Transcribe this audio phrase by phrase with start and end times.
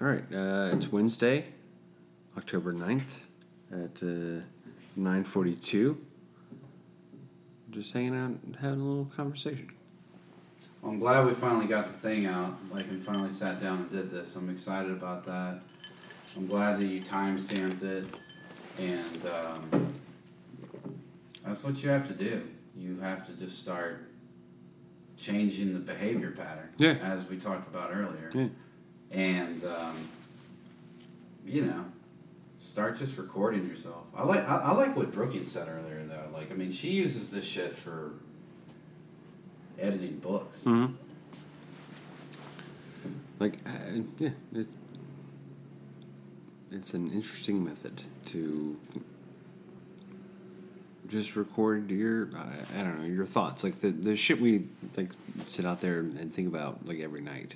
[0.00, 1.44] All right, uh, it's Wednesday,
[2.36, 3.02] October 9th
[3.72, 4.40] at uh,
[4.96, 5.96] 9.42.
[7.70, 9.70] Just hanging out and having a little conversation.
[10.82, 13.90] Well, I'm glad we finally got the thing out, like, and finally sat down and
[13.90, 14.36] did this.
[14.36, 15.62] I'm excited about that.
[16.36, 18.06] I'm glad that you time stamped it,
[18.78, 19.92] and um,
[21.44, 22.42] that's what you have to do.
[22.76, 24.04] You have to just start
[25.16, 26.92] changing the behavior pattern, Yeah.
[27.02, 28.46] as we talked about earlier, Yeah.
[29.10, 30.08] And um,
[31.46, 31.84] you know,
[32.56, 34.04] start just recording yourself.
[34.14, 36.28] I like I, I like what Brookie said earlier, though.
[36.32, 38.12] Like, I mean, she uses this shit for
[39.78, 40.64] editing books.
[40.64, 40.94] Mm-hmm.
[43.38, 44.72] Like, uh, yeah, it's,
[46.72, 48.76] it's an interesting method to
[51.06, 53.62] just record your, I, I don't know, your thoughts.
[53.62, 55.10] Like, the, the shit we, like,
[55.46, 57.54] sit out there and think about, like, every night.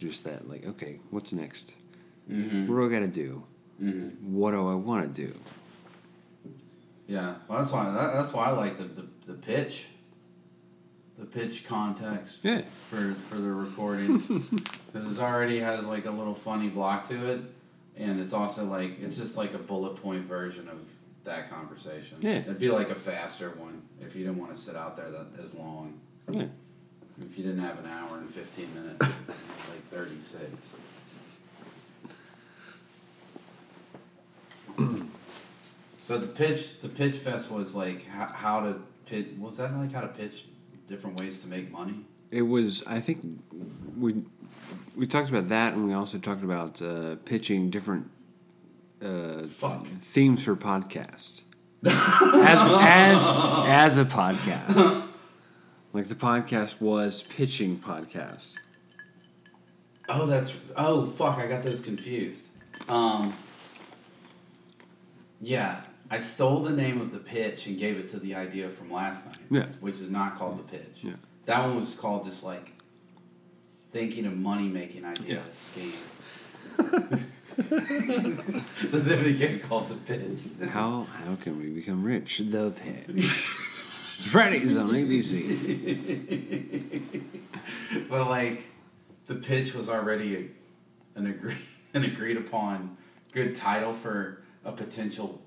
[0.00, 1.74] Just that, like, okay, what's next?
[2.28, 2.66] Mm-hmm.
[2.66, 3.44] What do I got to do?
[3.82, 4.34] Mm-hmm.
[4.34, 5.34] What do I want to do?
[7.06, 9.86] Yeah, well, that's why that, that's why I like the, the, the pitch,
[11.18, 12.62] the pitch context Yeah.
[12.88, 14.18] for for the recording
[14.92, 17.40] because it already has like a little funny block to it,
[17.96, 20.78] and it's also like it's just like a bullet point version of
[21.24, 22.18] that conversation.
[22.20, 22.36] Yeah.
[22.38, 25.26] it'd be like a faster one if you didn't want to sit out there that
[25.42, 25.98] as long.
[26.30, 26.46] Yeah.
[27.20, 29.04] If you didn't have an hour and fifteen minutes,
[29.92, 30.74] it'd be like thirty six.
[36.06, 39.28] So the pitch, the pitch fest was like how, how to pitch.
[39.38, 40.46] Was that like how to pitch
[40.88, 42.04] different ways to make money?
[42.30, 42.84] It was.
[42.86, 43.24] I think
[43.96, 44.22] we
[44.96, 48.10] we talked about that, and we also talked about uh, pitching different
[49.04, 49.86] uh, Fuck.
[50.00, 51.42] themes for podcast
[51.84, 53.22] as as
[53.66, 55.06] as a podcast.
[55.92, 58.54] Like the podcast was pitching podcast.
[60.12, 61.38] Oh, that's oh fuck!
[61.38, 62.44] I got those confused.
[62.88, 63.32] Um,
[65.40, 68.90] yeah, I stole the name of the pitch and gave it to the idea from
[68.90, 69.36] last night.
[69.50, 69.66] Yeah.
[69.80, 70.98] which is not called the pitch.
[71.02, 71.12] Yeah.
[71.46, 72.72] that one was called just like
[73.92, 75.92] thinking of money making ideas scheme.
[76.76, 76.88] but
[79.04, 80.68] then it became called the pitch.
[80.70, 82.38] How how can we become rich?
[82.38, 83.24] The pitch.
[84.28, 85.32] Fridays on ABC.
[88.10, 88.64] but like,
[89.30, 91.54] the pitch was already a, an agree
[91.94, 92.96] an agreed upon
[93.32, 95.40] good title for a potential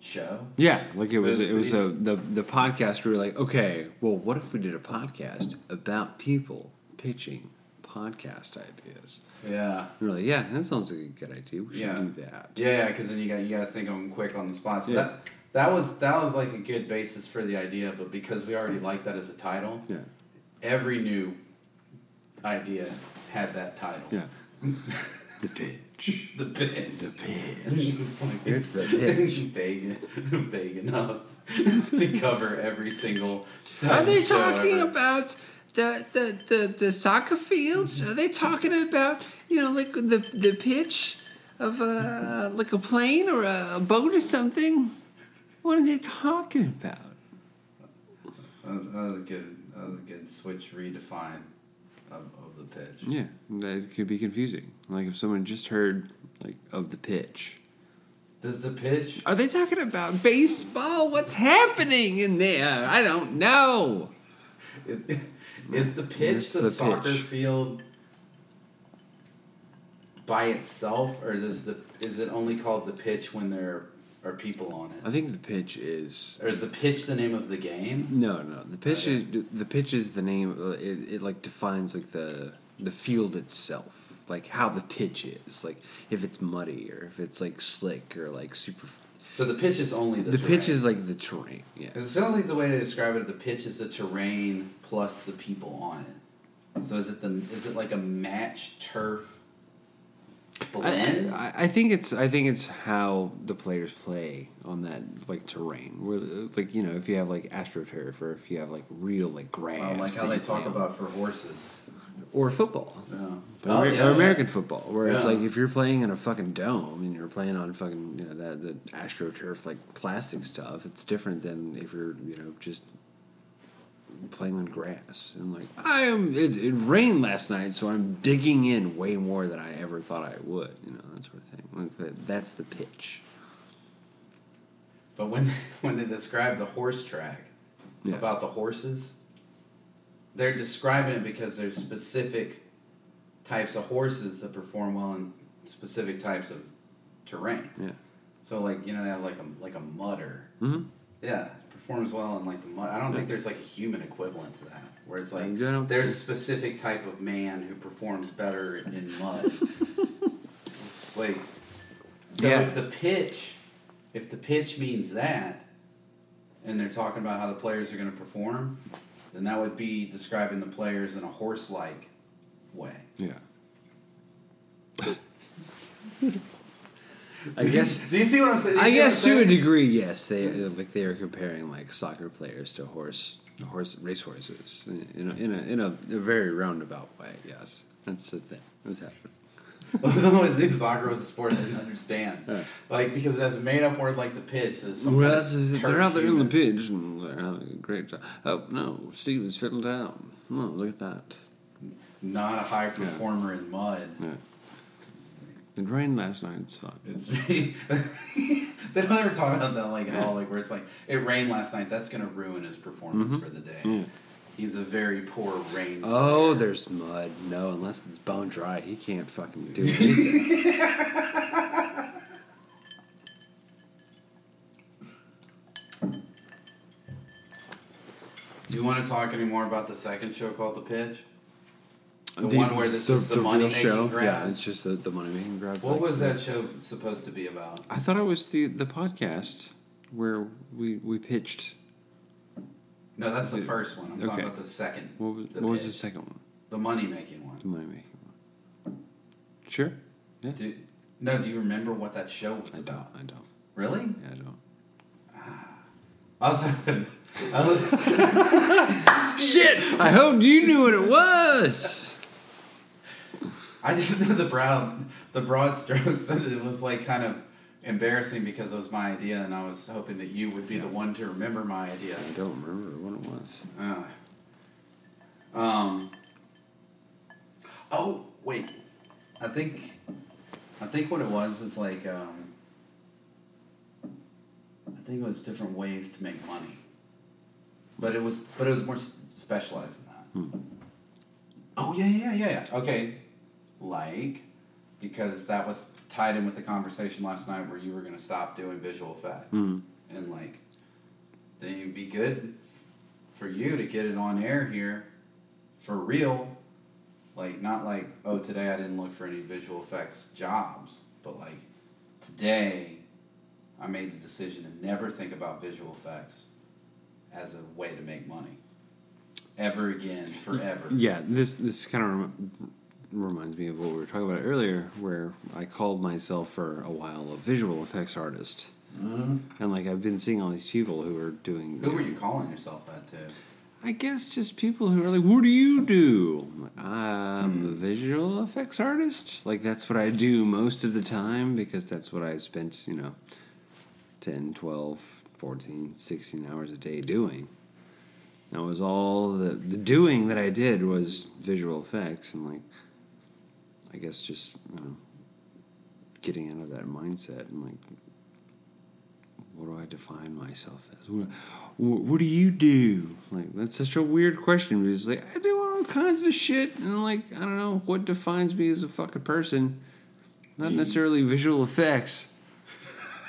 [0.00, 0.46] show.
[0.56, 3.04] Yeah, like it was But it was a, the the podcast.
[3.04, 7.50] We were like, okay, well, what if we did a podcast about people pitching
[7.82, 9.22] podcast ideas?
[9.46, 9.86] Yeah.
[10.00, 11.62] We were like, yeah, that sounds like a good idea.
[11.62, 11.98] We should Yeah.
[11.98, 12.50] do that.
[12.56, 14.84] Yeah, because then you got you got to think of them quick on the spot.
[14.84, 15.02] So Yeah.
[15.02, 18.56] that that was that was like a good basis for the idea, but because we
[18.56, 19.98] already liked that as a title, Yeah,
[20.62, 21.36] every new
[22.44, 22.86] idea
[23.36, 24.08] had that title.
[24.10, 24.22] yeah.
[25.42, 25.80] the pitch.
[26.36, 26.98] The pitch.
[26.98, 27.94] The pitch.
[28.44, 29.34] it's the pitch.
[29.56, 29.98] vague,
[30.54, 31.22] vague enough
[31.98, 33.46] to cover every single.
[33.88, 34.90] Are they talking ever.
[34.90, 35.34] about
[35.72, 38.02] the, the, the, the soccer fields?
[38.06, 41.18] Are they talking about you know like the the pitch
[41.58, 44.90] of a like a plane or a boat or something?
[45.62, 46.98] What are they talking about?
[48.64, 49.56] That that was a good.
[49.74, 51.40] That was a good switch redefine
[52.18, 53.02] of, the pitch.
[53.06, 54.72] Yeah, that could be confusing.
[54.88, 56.10] Like if someone just heard
[56.42, 57.58] like of the pitch.
[58.40, 59.22] Does the pitch?
[59.26, 61.10] Are they talking about baseball?
[61.10, 62.86] What's happening in there?
[62.88, 64.10] I don't know.
[64.86, 65.18] It,
[65.72, 67.22] is the pitch It's the, the soccer pitch.
[67.22, 67.82] field
[70.26, 73.86] by itself, or does the is it only called the pitch when there
[74.26, 75.00] are people on it.
[75.04, 78.08] I think the pitch is or is the pitch the name of the game?
[78.10, 78.62] no, no.
[78.64, 79.38] The pitch oh, Okay.
[79.38, 80.56] is the pitch is the name.
[80.80, 85.80] It, it like defines like the the field itself, like how the pitch is, like
[86.10, 88.86] if it's muddy or if it's like slick or like super.
[89.30, 91.62] So the pitch is only the The, pitch is like the terrain.
[91.76, 91.88] Yeah.
[91.88, 95.32] It feels like the way to describe it, the pitch is the terrain plus the
[95.32, 96.86] people on it.
[96.86, 99.35] So is it the is it like a match turf
[100.72, 101.30] blend?
[101.32, 105.46] I, I, I think it's I think it's how the players play on that like
[105.46, 106.04] terrain.
[106.04, 106.18] Where
[106.56, 109.50] like you know if you have like astroturf or if you have like real like
[109.52, 110.68] grass, Oh, like how they talk on.
[110.72, 111.74] about for horses.
[112.32, 112.96] or football.
[113.10, 113.16] Yeah.
[113.16, 113.32] Or,
[113.68, 114.14] Oh, Amer- yeah, or yeah.
[114.14, 117.56] American football, where it's like if you're playing in a fucking dome and you're playing
[117.56, 122.16] on fucking you know that the astroturf like plastic stuff, it's different than if you're
[122.18, 122.82] you know just
[124.30, 125.32] playing on grass.
[125.38, 129.46] And like I am, it, it rained last night, so I'm digging in way more
[129.46, 130.74] than I ever thought I would.
[130.84, 131.68] You know that sort of thing.
[131.72, 133.22] Like that, that's the pitch.
[135.16, 137.42] But when when they describe the horse track
[138.04, 138.14] Yeah.
[138.16, 139.12] about the horses,
[140.34, 142.62] they're describing it because there's specific
[143.44, 145.32] types of horses that perform well in
[145.64, 146.62] specific types of
[147.24, 147.70] terrain.
[147.80, 147.90] Yeah.
[148.42, 150.44] So like you know they have like a like a mudder.
[150.60, 150.82] Mm-hmm.
[151.22, 151.48] Yeah,
[151.86, 152.90] performs well in like the mud.
[152.90, 155.88] I don't think there's like a human equivalent to that, where it's like I don't-
[155.88, 159.52] there's a specific type of man who performs better in mud.
[161.16, 161.38] like,
[162.28, 162.60] so Yeah.
[162.62, 163.54] if the pitch,
[164.14, 165.64] if the pitch means that,
[166.64, 168.78] and they're talking about how the players are going to perform,
[169.32, 172.08] then that would be describing the players in a horse-like
[172.74, 172.94] way.
[173.16, 173.34] Yeah.
[177.56, 177.98] I guess.
[178.10, 178.78] Do you see what I'm saying?
[178.78, 180.26] I see what I'm guess to a degree, yes.
[180.26, 185.30] They uh, like they are comparing like soccer players to horse horse race horses in
[185.30, 187.32] a in a in a, a very roundabout way.
[187.46, 188.60] Yes, that's the thing.
[188.84, 189.32] That's happening.
[190.02, 192.44] I was always knew soccer was a sport I didn't understand.
[192.48, 192.64] Yeah.
[192.90, 196.00] Like because that's made up word like the pitch some Well, kind that's, of they're
[196.00, 198.20] out there in the pitch and they're having a great job.
[198.44, 200.30] Oh no, Steve is fiddled down.
[200.50, 201.36] Oh, look at that.
[202.22, 204.08] Not a high performer in mud.
[204.20, 204.30] Yeah.
[205.76, 206.58] It rained last night.
[206.62, 206.98] It's fun.
[207.06, 210.34] It's they don't ever talk about that like at all.
[210.34, 211.90] Like where it's like it rained last night.
[211.90, 213.44] That's gonna ruin his performance mm-hmm.
[213.44, 213.80] for the day.
[213.84, 214.04] Yeah.
[214.56, 216.00] He's a very poor rain.
[216.02, 216.56] Oh, player.
[216.66, 217.30] there's mud.
[217.50, 222.12] No, unless it's bone dry, he can't fucking do it.
[228.68, 231.18] Do you want to talk any more about the second show called The Pitch?
[232.36, 234.24] The, The- one where this is the, real money making grab.
[234.24, 235.82] Yeah, it's just the, the money making grab.
[235.82, 237.84] what like- was that show supposed to be about?
[237.88, 239.70] I thought it was the the podcast
[240.12, 240.46] where
[240.76, 241.74] we we pitched.
[243.16, 244.12] No, that's the first one.
[244.12, 245.08] I'm talking about the second.
[245.16, 246.38] What was, the what was the second one?
[246.68, 247.58] The money making one.
[247.60, 248.18] The money making
[248.84, 248.98] one.
[249.68, 249.92] Sure.
[250.42, 250.50] Yeah.
[250.50, 250.74] Do,
[251.20, 252.88] no, do you remember what that show was I don't.
[252.90, 253.10] about?
[253.14, 253.44] I don't.
[253.74, 254.00] Really?
[254.00, 254.58] Yeah, I don't.
[255.34, 255.68] Ah.
[256.42, 257.06] I was hoping.
[257.54, 257.80] I was,
[259.52, 259.78] Shit!
[260.00, 262.05] I hoped you knew what it was.
[263.86, 267.36] I just knew the broad, the broad strokes, but it was like kind of
[267.84, 270.88] embarrassing because it was my idea, and I was hoping that you would be the
[270.88, 272.16] one to remember my idea.
[272.16, 273.62] I don't remember what it was.
[275.54, 276.10] Uh, um.
[277.92, 278.68] Oh wait,
[279.40, 280.00] I think,
[280.80, 282.52] I think what it was was like um.
[284.04, 286.78] I think it was different ways to make money.
[288.00, 290.04] But it was, but it was more specialized
[290.34, 290.58] than that.
[291.76, 292.66] Oh yeah, yeah, yeah, yeah.
[292.72, 293.18] Okay,
[293.88, 294.42] like
[295.00, 298.20] because that was tied in with the conversation last night where you were going to
[298.22, 299.52] stop doing visual effects.
[299.52, 299.82] Mhm.
[300.10, 300.58] and like
[301.60, 302.54] then it'd be good
[303.32, 305.04] for you to get it on air here
[305.78, 306.56] for real.
[307.34, 311.58] Like not like oh today i didn't look for any visual effects jobs but like
[312.24, 312.96] today
[313.78, 316.46] i made the decision to never think about visual effects
[317.34, 318.56] as a way to make money.
[319.58, 320.88] Ever again forever.
[320.90, 322.30] Yeah, this this kind of
[323.12, 326.90] reminds me of what we were talking about earlier, where I called myself for a
[326.90, 328.66] while a visual effects artist,
[329.00, 329.40] Mhm.
[329.60, 331.80] and like I've been seeing all these people who are doing.
[331.82, 333.18] who were you calling yourself that to
[333.84, 337.68] I guess just people who are like, "What do you do?" I'm, like, I'm a
[337.72, 339.46] visual effects artist.
[339.46, 342.94] Like that's what I do most of the time because that's what I spent, you
[342.94, 343.14] know,
[344.20, 344.98] 10, 12,
[345.36, 347.46] 14, 16 hours a day doing.
[348.50, 352.62] That was all the the doing that I did was visual effects and like
[353.96, 354.96] I guess just you know,
[356.20, 357.98] getting out of that mindset and like
[359.54, 361.08] what do I define myself as?
[361.08, 361.28] What,
[361.78, 363.16] what, what do you do?
[363.32, 367.02] Like that's such a weird question because like I do all kinds of shit and
[367.02, 369.80] like I don't know what defines me as a fucking person.
[370.58, 372.28] Not necessarily visual effects.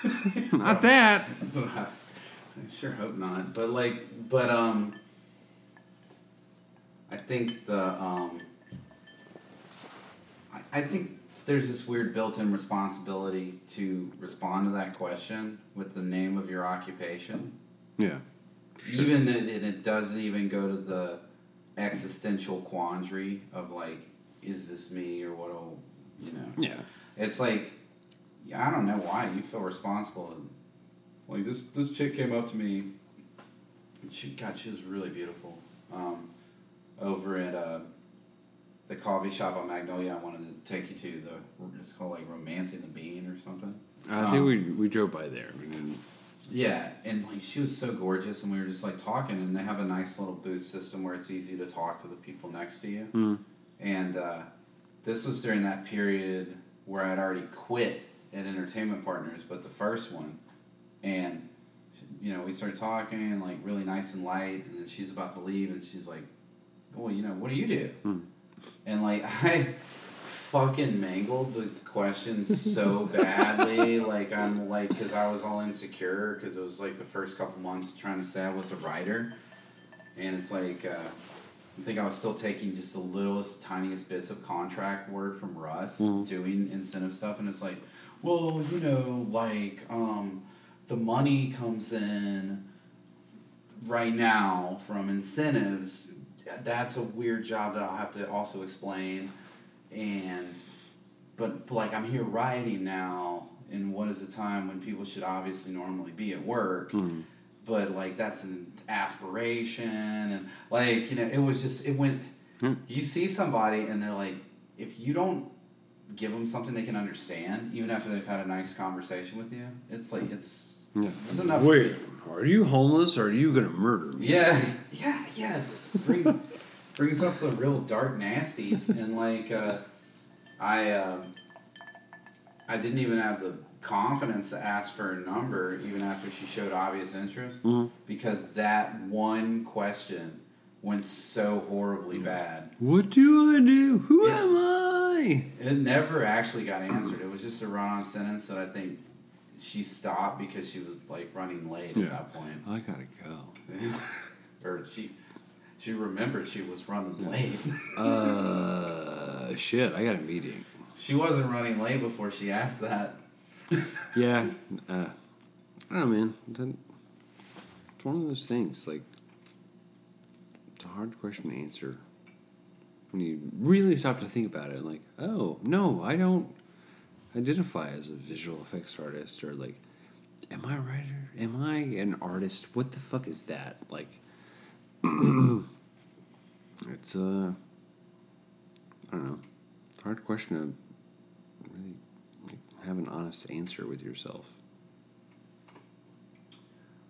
[0.51, 1.27] Not that.
[1.55, 3.53] I sure hope not.
[3.53, 4.95] But like, but um,
[7.11, 8.39] I think the um,
[10.71, 16.37] I, think there's this weird built-in responsibility to respond to that question with the name
[16.37, 17.53] of your occupation.
[17.97, 18.17] Yeah.
[18.91, 21.19] Even it, and it doesn't even go to the
[21.77, 23.99] existential quandary of like,
[24.41, 25.51] is this me or what?
[26.21, 26.51] you know?
[26.57, 26.79] Yeah.
[27.17, 27.71] It's like,
[28.55, 30.35] I don't know why you feel responsible.
[31.27, 32.91] Like this, this chick came up to me.
[34.01, 35.57] And she, God, she was really beautiful.
[35.91, 36.29] Um,
[36.99, 37.79] over at uh,
[38.87, 41.67] the coffee shop on Magnolia, I wanted to take you to the.
[41.79, 43.75] It's called like Romancing the Bean or something.
[44.09, 45.51] I Um, think we we drove by there.
[45.59, 45.97] We didn't.
[46.49, 49.63] Yeah, and like she was so gorgeous, and we were just like talking, and they
[49.63, 52.79] have a nice little booth system where it's easy to talk to the people next
[52.79, 53.07] to you.
[53.13, 53.39] Mm.
[53.81, 54.39] And uh,
[55.03, 58.03] this was during that period where I'd already quit
[58.33, 60.39] at Entertainment Partners, but the first one,
[61.03, 61.49] and
[62.21, 65.41] you know we started talking like really nice and light, and then she's about to
[65.41, 66.23] leave, and she's like,
[66.95, 68.19] "Well, you know, what do you do?" Hmm.
[68.85, 69.75] And like I,
[70.47, 73.99] fucking mangled the questions so badly.
[74.13, 77.61] like I'm like, because I was all insecure because it was like the first couple
[77.61, 79.33] months trying to say I was a writer,
[80.17, 81.09] and it's like uh,
[81.79, 85.57] I think I was still taking just the littlest, tiniest bits of contract work from
[85.57, 87.77] Russ doing incentive stuff, and it's like,
[88.21, 90.43] well, you know, like um,
[90.87, 92.63] the money comes in
[93.85, 96.13] right now from incentives.
[96.63, 99.31] That's a weird job that I'll have to also explain.
[99.91, 100.53] And
[101.35, 105.73] but like I'm here writing now in what is a time when people should obviously
[105.73, 106.91] normally be at work?
[106.91, 107.21] Hmm.
[107.65, 112.21] But like that's an aspiration and like you know it was just it went
[112.61, 112.75] hmm.
[112.87, 114.35] you see somebody and they're like
[114.77, 115.51] if you don't
[116.15, 119.67] give them something they can understand even after they've had a nice conversation with you
[119.89, 121.09] it's like it's Yeah.
[121.25, 121.95] there's enough Wait,
[122.29, 124.27] are you homeless or are you gonna murder me?
[124.27, 124.57] yeah,
[124.91, 125.57] yeah, yeah.
[125.57, 126.35] It's brings
[126.95, 129.77] brings up the real dark nasties, and like uh,
[130.59, 131.33] I um,
[132.67, 136.73] I didn't even have the confidence to ask for a number, even after she showed
[136.73, 137.89] obvious interest, Mhm.
[138.05, 140.41] because that one question
[140.81, 142.69] went so horribly bad.
[142.79, 143.99] What do I do?
[143.99, 144.41] Who Yeah.
[144.41, 145.45] am I?
[145.59, 147.21] It never actually got answered.
[147.21, 148.99] It was just a run-on sentence that I think
[149.59, 152.05] she stopped because she was like running late Yeah.
[152.05, 152.61] at that point.
[152.67, 153.37] I gotta go.
[154.63, 155.11] or she
[155.77, 157.59] she remembered she was running late.
[157.97, 160.65] Uh, shit, I got a meeting.
[160.95, 163.15] she wasn't running late before she asked that.
[164.15, 164.47] Yeah,
[164.89, 165.05] uh,
[165.91, 166.33] I don't know, man.
[166.49, 169.01] It's one of those things, like,
[170.75, 171.97] it's a hard question to answer.
[173.11, 176.51] When you really stop to think about it, like, oh, no, I don't
[177.35, 179.75] identify as a visual effects artist, or like,
[180.49, 181.29] am I a writer?
[181.39, 182.67] Am I an artist?
[182.73, 183.77] What the fuck is that?
[183.89, 184.09] Like,
[186.93, 187.51] it's, uh,
[189.09, 189.39] I don't know.
[189.93, 190.73] It's a hard question to
[191.73, 191.95] really
[192.45, 194.45] like, have an honest answer with yourself.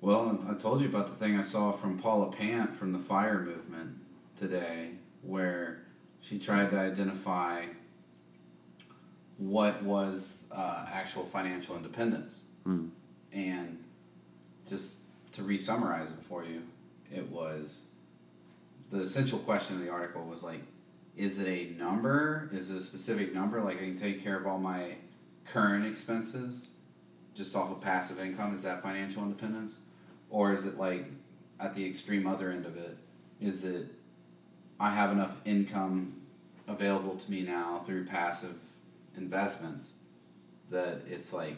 [0.02, 3.42] Well, I told you about the thing I saw from Paula Pant from the Fire
[3.42, 3.98] Movement
[4.38, 4.92] today,
[5.24, 5.82] where
[6.22, 7.66] she tried to identify
[9.38, 12.42] what was uh, actual financial independence.
[12.64, 12.88] Hmm.
[13.34, 13.84] And
[14.68, 14.96] just
[15.34, 16.64] to re summarize it for you,
[17.14, 17.82] it was
[18.90, 20.62] the essential question of the article was like,
[21.16, 22.50] is it a number?
[22.54, 23.62] Is it a specific number?
[23.62, 24.96] Like I can take care of all my
[25.46, 26.70] current expenses
[27.34, 28.54] just off of passive income?
[28.54, 29.78] Is that financial independence?
[30.30, 31.06] Or is it like
[31.60, 32.98] at the extreme other end of it?
[33.42, 33.88] Is it
[34.80, 36.22] I have enough income
[36.68, 38.56] available to me now through passive
[39.16, 39.94] investments
[40.70, 41.58] that it's like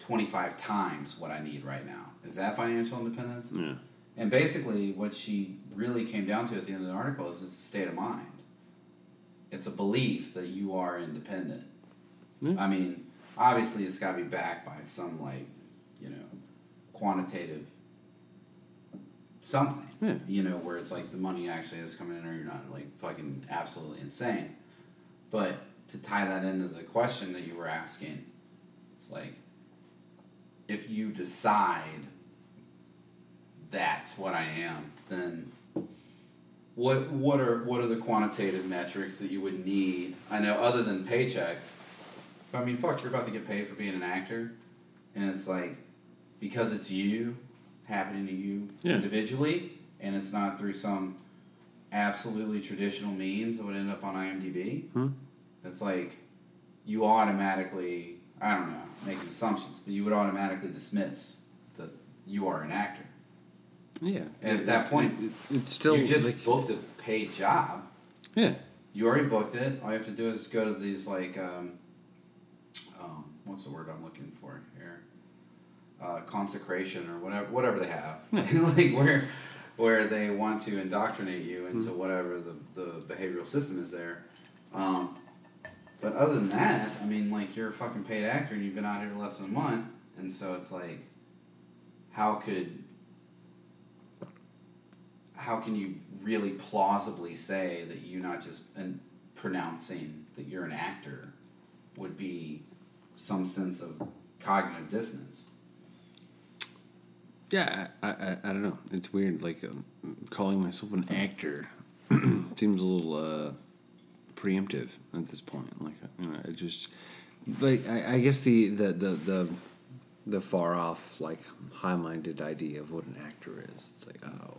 [0.00, 2.12] 25 times what I need right now.
[2.24, 3.50] Is that financial independence?
[3.52, 3.74] Yeah.
[4.18, 7.40] And basically, what she really came down to at the end of the article is
[7.40, 8.26] it's a state of mind.
[9.52, 11.62] It's a belief that you are independent.
[12.42, 12.56] Yeah.
[12.58, 13.06] I mean,
[13.38, 15.46] obviously, it's got to be backed by some, like,
[16.02, 16.24] you know,
[16.92, 17.64] quantitative
[19.40, 19.88] something.
[20.02, 20.16] Yeah.
[20.26, 22.98] You know, where it's like the money actually is coming in or you're not, like,
[22.98, 24.56] fucking absolutely insane.
[25.30, 25.54] But
[25.88, 28.24] to tie that into the question that you were asking,
[28.98, 29.34] it's like,
[30.66, 32.02] if you decide
[33.70, 35.50] that's what I am, then
[36.74, 40.16] what what are what are the quantitative metrics that you would need?
[40.30, 41.58] I know other than paycheck.
[42.54, 44.52] I mean, fuck, you're about to get paid for being an actor,
[45.14, 45.76] and it's like
[46.40, 47.36] because it's you
[47.86, 48.94] happening to you Yeah.
[48.94, 51.16] individually, and it's not through some
[51.90, 54.88] absolutely traditional means that would end up on IMDb.
[54.90, 55.08] Hmm.
[55.64, 56.16] It's like
[56.86, 61.40] you automatically, I don't know, making assumptions, but you would automatically dismiss
[61.76, 61.90] that
[62.26, 63.02] you are an actor.
[64.00, 64.20] Yeah.
[64.42, 67.86] And at that point, it, it's still you just like, booked a paid job.
[68.34, 68.54] yeah.
[68.92, 69.80] You already booked it.
[69.82, 71.72] All you have to do is go to these like, um,
[73.00, 75.02] um, what's the word I'm looking for here?
[76.02, 79.24] Uh, consecration or whatever, whatever they have, like where,
[79.76, 84.24] where they want to indoctrinate you into whatever the, the behavioral system is there.
[84.74, 85.16] Um,
[86.00, 88.84] but other than that, I mean, like you're a fucking paid actor and you've been
[88.84, 89.86] out here less than a month,
[90.16, 91.00] and so it's like,
[92.12, 92.82] how could
[95.38, 98.98] how can you really plausibly say that you're not just and
[99.36, 101.32] pronouncing that you're an actor
[101.96, 102.62] would be
[103.14, 104.08] some sense of
[104.40, 105.48] cognitive dissonance?
[107.50, 108.78] Yeah, I, I, I don't know.
[108.90, 109.40] It's weird.
[109.42, 109.84] Like um,
[110.28, 111.68] calling myself an actor
[112.10, 113.52] seems a little uh,
[114.34, 115.82] preemptive at this point.
[115.82, 116.88] Like you know, just
[117.60, 119.48] like I, I guess the the the the,
[120.26, 121.40] the far off like
[121.72, 123.92] high minded idea of what an actor is.
[123.96, 124.58] It's like oh,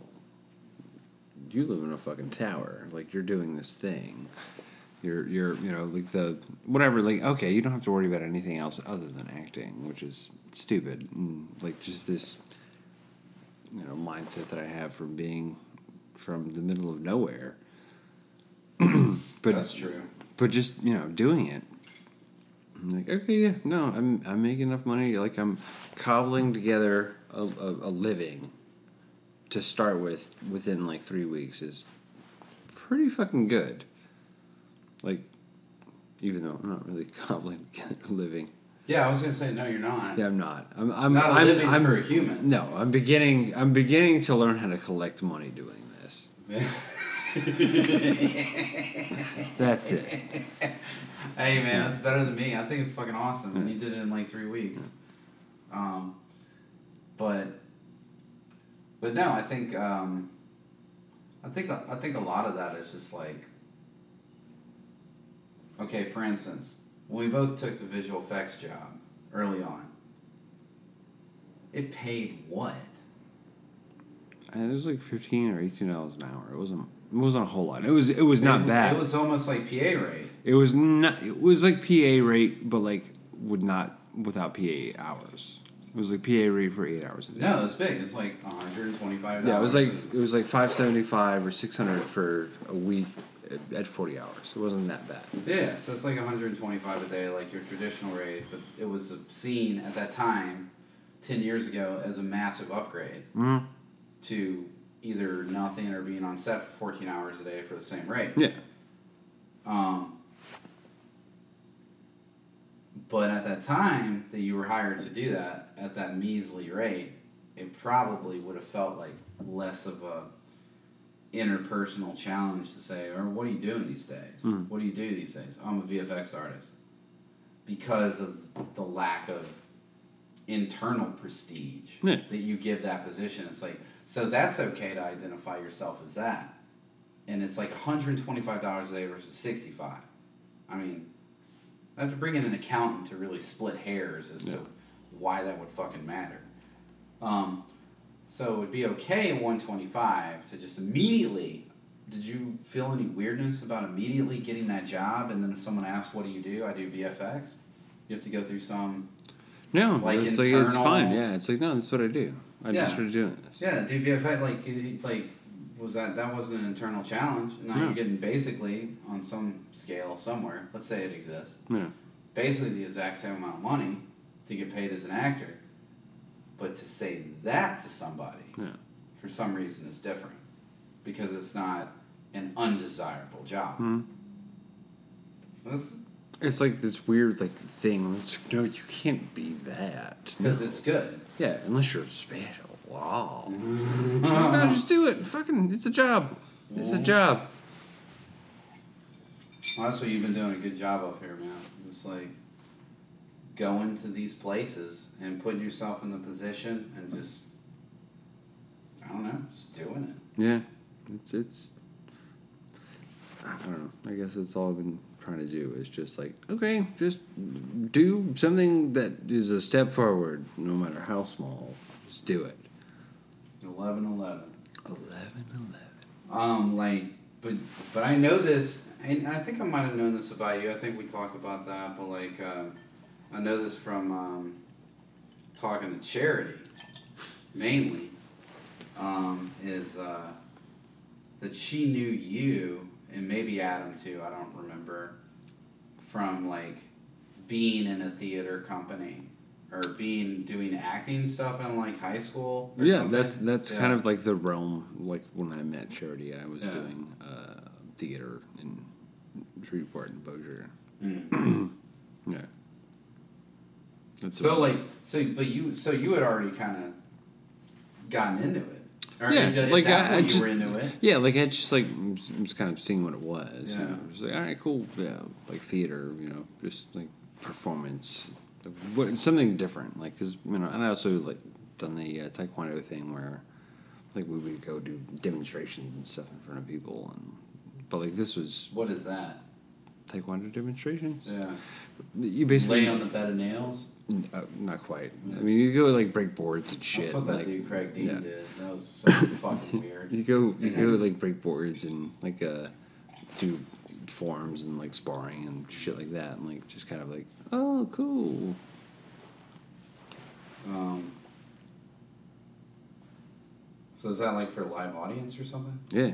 [1.50, 2.86] you live in a fucking tower.
[2.92, 4.28] Like you're doing this thing.
[5.02, 8.22] You're you're you know like the whatever like okay you don't have to worry about
[8.22, 12.38] anything else other than acting, which is stupid and like just this
[13.72, 15.56] you know mindset that I have from being
[16.16, 17.56] from the middle of nowhere.
[18.78, 20.02] but That's true.
[20.36, 21.62] but just you know doing it
[22.76, 25.58] I'm like okay yeah no i'm i'm making enough money like i'm
[25.96, 28.50] cobbling together a, a, a living
[29.50, 31.84] to start with within like three weeks is
[32.74, 33.84] pretty fucking good
[35.02, 35.20] like
[36.20, 37.66] even though i'm not really cobbling
[38.08, 38.48] living
[38.86, 40.18] Yeah, I was gonna say no, you're not.
[40.18, 42.48] yeah i'm not i'm i'm Not I'm, living I'm, for a human.
[42.48, 46.28] no i'm beginning i'm beginning to learn how to collect money doing this
[49.58, 50.04] that's it
[51.36, 52.56] hey man, that's better than me.
[52.56, 53.54] I think it's fucking awesome.
[53.56, 54.88] And you did it in like three weeks.
[55.72, 56.16] Um,
[57.16, 57.46] but
[59.00, 60.30] but no, I think um,
[61.42, 63.46] I think I think a lot of that is just like
[65.80, 66.04] okay.
[66.04, 66.76] For instance,
[67.08, 68.98] when we both took the visual effects job
[69.32, 69.86] early on,
[71.72, 72.74] it paid what?
[74.52, 76.52] And it was like fifteen or eighteen dollars an hour.
[76.52, 76.86] It wasn't.
[77.12, 77.84] It wasn't a whole lot.
[77.84, 78.10] It was.
[78.10, 78.96] It was not it, bad.
[78.96, 80.26] It was almost like PA rate.
[80.44, 81.22] It was not.
[81.22, 85.59] It was like PA rate, but like would not without PA hours.
[85.94, 87.40] It was like PA rate for eight hours a day.
[87.40, 88.00] No, it was big.
[88.00, 89.46] It's like one hundred and twenty-five.
[89.46, 92.74] Yeah, it was like it was like five seventy five or six hundred for a
[92.74, 93.06] week
[93.50, 94.52] at, at forty hours.
[94.54, 95.22] It wasn't that bad.
[95.46, 99.80] Yeah, so it's like 125 a day, like your traditional rate, but it was seen
[99.80, 100.70] at that time,
[101.22, 103.64] 10 years ago, as a massive upgrade Mm-hmm.
[104.22, 104.68] to
[105.02, 108.30] either nothing or being on set for 14 hours a day for the same rate.
[108.36, 108.50] Yeah.
[109.66, 110.18] Um,
[113.10, 117.12] but at that time that you were hired to do that at that measly rate,
[117.56, 119.14] it probably would have felt like
[119.44, 120.22] less of a
[121.34, 124.42] interpersonal challenge to say, or what are you doing these days?
[124.42, 124.68] Mm.
[124.68, 125.58] What do you do these days?
[125.64, 126.68] I'm a VFX artist.
[127.66, 128.38] Because of
[128.74, 129.46] the lack of
[130.48, 132.16] internal prestige Yeah.
[132.30, 133.46] that you give that position.
[133.50, 136.52] It's like, so that's okay to identify yourself as that.
[137.28, 139.92] And it's like $125 a day versus 65
[140.68, 141.06] I mean,
[142.00, 144.54] I have to bring in an accountant to really split hairs as Yeah.
[144.54, 144.60] to
[145.18, 146.40] why that would fucking matter.
[147.20, 147.62] Um,
[148.30, 151.66] so it would be okay at 125 to just immediately.
[152.08, 155.30] Did you feel any weirdness about immediately getting that job?
[155.30, 157.56] And then if someone asks, "What do you do?" I do VFX.
[158.08, 159.08] You have to go through some.
[159.74, 161.12] No, Like it's like it's fine.
[161.12, 162.34] Yeah, it's like no, that's what I do.
[162.64, 162.80] I Yeah.
[162.82, 163.60] just started doing this.
[163.60, 165.28] Yeah, do VFX like like
[165.80, 167.54] was that that wasn't an internal challenge?
[167.62, 167.84] Now No.
[167.84, 170.68] you're getting basically on some scale somewhere.
[170.74, 171.56] Let's say it exists.
[171.68, 171.86] Yeah.
[172.32, 173.96] basically the exact same amount of money
[174.46, 175.52] to get paid as an actor.
[176.58, 178.76] But to say that to somebody, Yeah.
[179.20, 180.36] for some reason, is different
[181.02, 181.90] because it's not
[182.32, 183.78] an undesirable job.
[183.80, 184.04] Mhm.
[185.64, 185.96] Because
[186.40, 188.14] It's like this weird like thing.
[188.20, 190.34] It's no, you can't be that.
[190.38, 190.48] No.
[190.50, 191.20] it's good.
[191.38, 192.69] Yeah, unless you're special.
[192.90, 193.44] Wow.
[193.48, 195.24] no, just do it.
[195.24, 196.36] Fucking, it's a job.
[196.74, 197.46] It's a job.
[199.78, 201.54] Well, that's what you've been doing a good job of here, man.
[201.88, 202.28] It's like
[203.54, 207.38] going to these places and putting yourself in the position and just,
[209.04, 210.42] I don't know, just doing it.
[210.42, 210.60] Yeah,
[211.14, 211.70] it's it's.
[213.46, 214.10] I don't know.
[214.10, 217.20] I guess that's all I've been trying to do is just like okay, just
[217.92, 221.74] do something that is a step forward, no matter how small.
[222.08, 222.56] Just do it.
[223.62, 224.42] 11 11.
[224.86, 225.76] Eleven, eleven.
[226.30, 227.04] Um, like,
[227.42, 227.54] but
[227.92, 230.70] but I know this, and I think I might have known this about you.
[230.70, 232.64] I think we talked about that, but like, uh,
[233.32, 234.56] I know this from um,
[235.56, 236.58] talking to Charity,
[237.54, 238.10] mainly,
[238.98, 240.28] um, is uh,
[241.40, 244.22] that she knew you and maybe Adam too.
[244.24, 245.14] I don't remember
[246.08, 246.78] from like
[247.48, 249.24] being in a theater company
[249.72, 252.74] or being doing acting stuff in like high school.
[252.78, 253.12] or Yeah, something.
[253.12, 253.78] that's that's Yeah.
[253.78, 254.86] kind of like the realm.
[254.98, 256.70] Like when I met Charity, I was Yeah.
[256.72, 257.60] doing uh,
[257.96, 258.84] theater in
[259.64, 260.66] Shreveport and Bossier.
[261.02, 261.70] Mm.
[262.26, 262.38] Yeah.
[264.20, 268.60] That's So about- like so but you so you had already kind of gotten into
[268.60, 268.76] it.
[269.20, 270.92] Or Yeah, at like, I- I you just- were into it.
[271.02, 273.64] Yeah, like I just like was was kind of seeing what it was.
[273.66, 273.84] You Yeah.
[273.84, 274.86] know, just like all right, cool.
[274.96, 276.14] Yeah, like theater.
[276.20, 277.08] You know, just like
[277.40, 278.30] performance,
[279.14, 279.98] something different.
[279.98, 281.38] Like because you know, and I also like
[281.78, 283.42] done the uh, taekwondo thing where
[284.14, 287.36] like we would go do demonstrations and stuff in front of people, and
[287.88, 289.38] but like this was What is that?
[290.10, 291.28] taekwondo demonstrations.
[291.30, 291.50] Yeah.
[292.18, 293.86] You basically Lay on the bed of nails.
[294.32, 295.12] uh, not quite.
[295.36, 297.04] I mean, you go like break boards and shit.
[297.04, 298.14] That's what that like, dude Craig Dean yeah.
[298.14, 298.44] did.
[298.58, 300.10] That was so fucking weird.
[300.10, 302.68] You go, you go like break boards and like uh,
[303.38, 303.60] do
[304.10, 307.88] forms and like sparring and shit like that, and like just kind of like, oh,
[307.92, 308.54] cool.
[310.68, 311.10] Um,
[313.96, 315.78] so is that like for a live audience or something?
[315.90, 316.12] Yeah,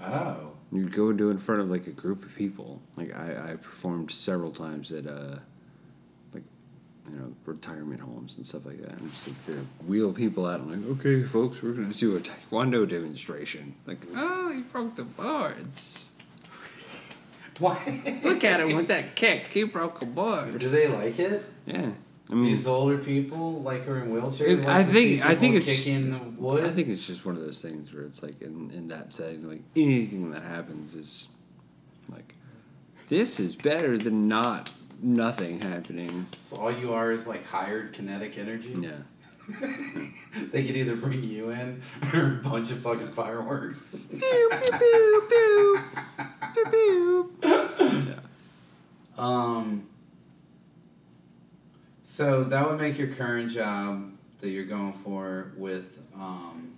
[0.00, 0.52] Oh.
[0.72, 2.80] you go do it in front of like a group of people.
[2.96, 5.38] Like I, I performed several times at uh,
[6.32, 6.42] like
[7.10, 8.92] you know retirement homes and stuff like that.
[8.92, 9.52] And just like they
[9.86, 10.60] wheel people out.
[10.60, 13.74] I'm like, okay, folks, we're gonna do a taekwondo demonstration.
[13.86, 16.12] Like, oh, he broke the boards.
[17.58, 18.20] Why?
[18.22, 19.48] Look at him with that kick.
[19.48, 20.58] He broke a board.
[20.58, 21.44] Do they like it?
[21.66, 21.90] Yeah,
[22.30, 25.34] I mean, These older people, like her in wheelchairs, like I to think- see I
[25.34, 26.64] think people it's- kicking the wood.
[26.64, 29.48] I think it's just one of those things where it's like in, in that setting,
[29.48, 31.28] like anything that happens is
[32.10, 32.34] like
[33.08, 34.70] this is better than not
[35.02, 36.26] nothing happening.
[36.38, 38.74] so all you are is like hired kinetic energy.
[38.80, 38.92] Yeah.
[40.52, 41.82] they could either bring you in
[42.14, 43.94] or a bunch of fucking fireworks.
[44.10, 44.50] Pew.
[44.50, 45.80] Pew, pew.
[47.42, 48.02] Yeah.
[49.16, 49.86] Um.
[52.02, 56.72] So that would make your current job that you're going for with um,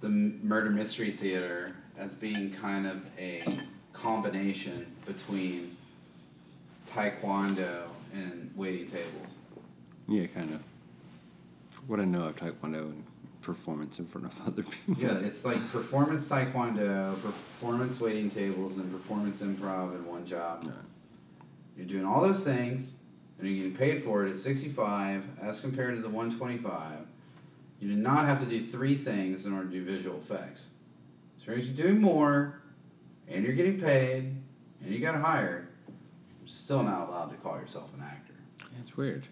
[0.00, 3.42] the murder mystery theater as being kind of a
[3.94, 5.76] combination between
[6.86, 9.34] taekwondo and waiting tables.
[10.06, 10.60] Yeah, kind of.
[11.70, 13.04] For what I know of Taekwondo and
[13.44, 15.02] performance in front of other people.
[15.02, 20.64] Yeah, it's like performance taekwondo, performance waiting tables, and performance improv in one job.
[20.64, 20.72] Yeah.
[21.76, 22.94] You're doing all those things,
[23.38, 26.98] and you're getting paid for it at 65 as compared to the 125.
[27.80, 30.68] You do not have to do three things in order to do visual effects.
[31.36, 32.60] So you're doing more,
[33.28, 34.34] and you're getting paid,
[34.82, 38.34] and you got hired, you're still not allowed to call yourself an actor.
[38.78, 39.26] That's weird.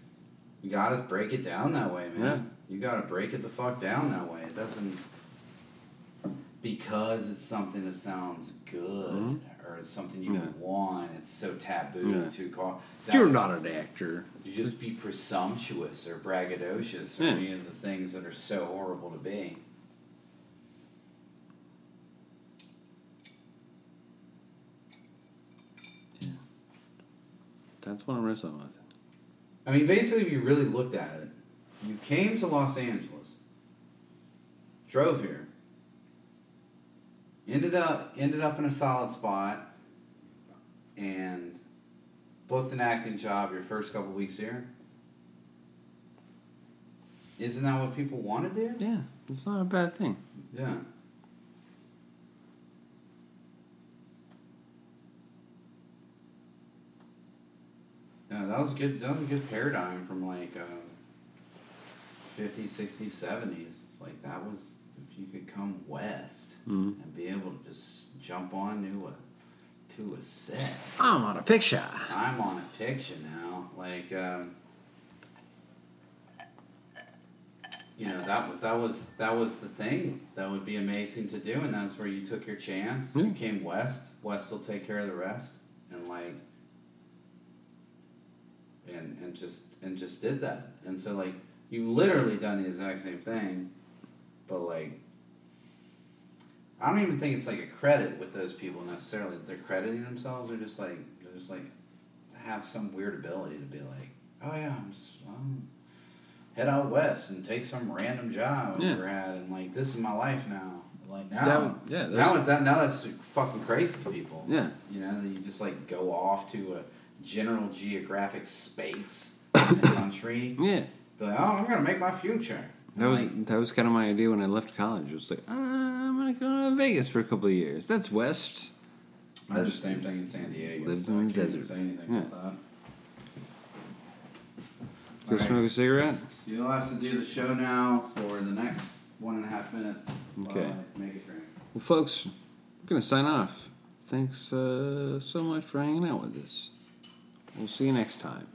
[0.61, 2.51] You gotta break it down that way, man.
[2.73, 4.41] You gotta break it the fuck down that way.
[4.41, 4.97] It doesn't
[6.63, 9.39] because it's something that sounds good Mhm.
[9.67, 10.47] or it's something you Yeah.
[10.57, 11.11] want.
[11.15, 12.29] It's so taboo Yeah.
[12.31, 12.81] to call.
[13.05, 14.25] that You're not an actor.
[14.43, 17.31] You just be presumptuous or braggadocious or Yeah.
[17.31, 19.57] any of the things that are so horrible to be.
[27.81, 28.67] That's what I'm wrestling with.
[29.65, 31.29] I mean, basically, if you really looked at it,
[31.85, 33.37] you came to Los Angeles,
[34.89, 35.47] drove here,
[37.47, 39.73] ended up ended up in a solid spot,
[40.97, 41.59] and
[42.47, 44.67] booked an acting job your first couple weeks here.
[47.39, 48.75] Isn't that what people want to do?
[48.77, 48.97] Yeah,
[49.29, 50.15] it's not a bad thing.
[50.53, 50.75] Yeah.
[58.31, 59.01] Yeah, that was good.
[59.01, 60.79] That was a good paradigm from like um,
[62.39, 63.75] 50s, 60s, 70s.
[63.89, 67.01] It's like that was if you could come west Mhm.
[67.03, 69.13] and be able to just jump on to a
[69.95, 70.73] to a set.
[70.99, 71.83] I'm on a picture.
[72.09, 73.69] I'm on a picture now.
[73.77, 74.55] Like, um,
[77.97, 81.53] you know, that that was that was the thing that would be amazing to do,
[81.61, 83.15] and that's where you took your chance.
[83.15, 84.03] You came west.
[84.23, 85.53] West will take care of the rest,
[85.91, 86.33] and like,
[88.87, 90.69] and and just and just did that.
[90.85, 91.35] And so like,
[91.73, 93.71] you literally done the exact same thing,
[94.47, 94.99] but like.
[96.81, 99.37] I don't even think it's like a credit with those people necessarily.
[99.45, 100.49] They're crediting themselves.
[100.49, 101.63] They're just like they're just like
[102.43, 104.09] have some weird ability to be like,
[104.43, 105.65] oh yeah, I'm just I'm
[106.57, 108.97] head out west and take some random job Yeah.
[108.97, 110.81] had, and like this is my life now.
[111.07, 114.45] Like now, That yeah, now it's that now that's fucking crazy to people.
[114.49, 114.69] Yeah.
[114.91, 119.87] you know that you just like go off to a general geographic space in the
[119.87, 120.57] country.
[120.59, 120.83] Yeah.
[121.19, 122.63] Be like, oh, I'm gonna make my future.
[122.97, 125.09] That was Like, that was kind of my idea when I left college.
[125.09, 127.87] It was like, uh, I'm gonna go to Vegas for a couple of years.
[127.87, 128.73] That's West.
[129.49, 130.85] I did the same thing in San Diego.
[130.89, 131.63] Lived so in I the can't desert.
[131.67, 132.19] Say anything Yeah.
[132.21, 132.53] about that.
[135.27, 135.47] Go Alright.
[135.47, 136.15] smoke a cigarette.
[136.45, 138.85] You'll have to do the show now for the next
[139.19, 140.07] one and a half minutes.
[140.35, 140.65] while Okay.
[140.69, 141.43] I make a drink.
[141.73, 143.69] Well, folks, we're gonna sign off.
[144.07, 146.69] Thanks uh, so much for hanging out with us.
[147.57, 148.47] We'll see you next time.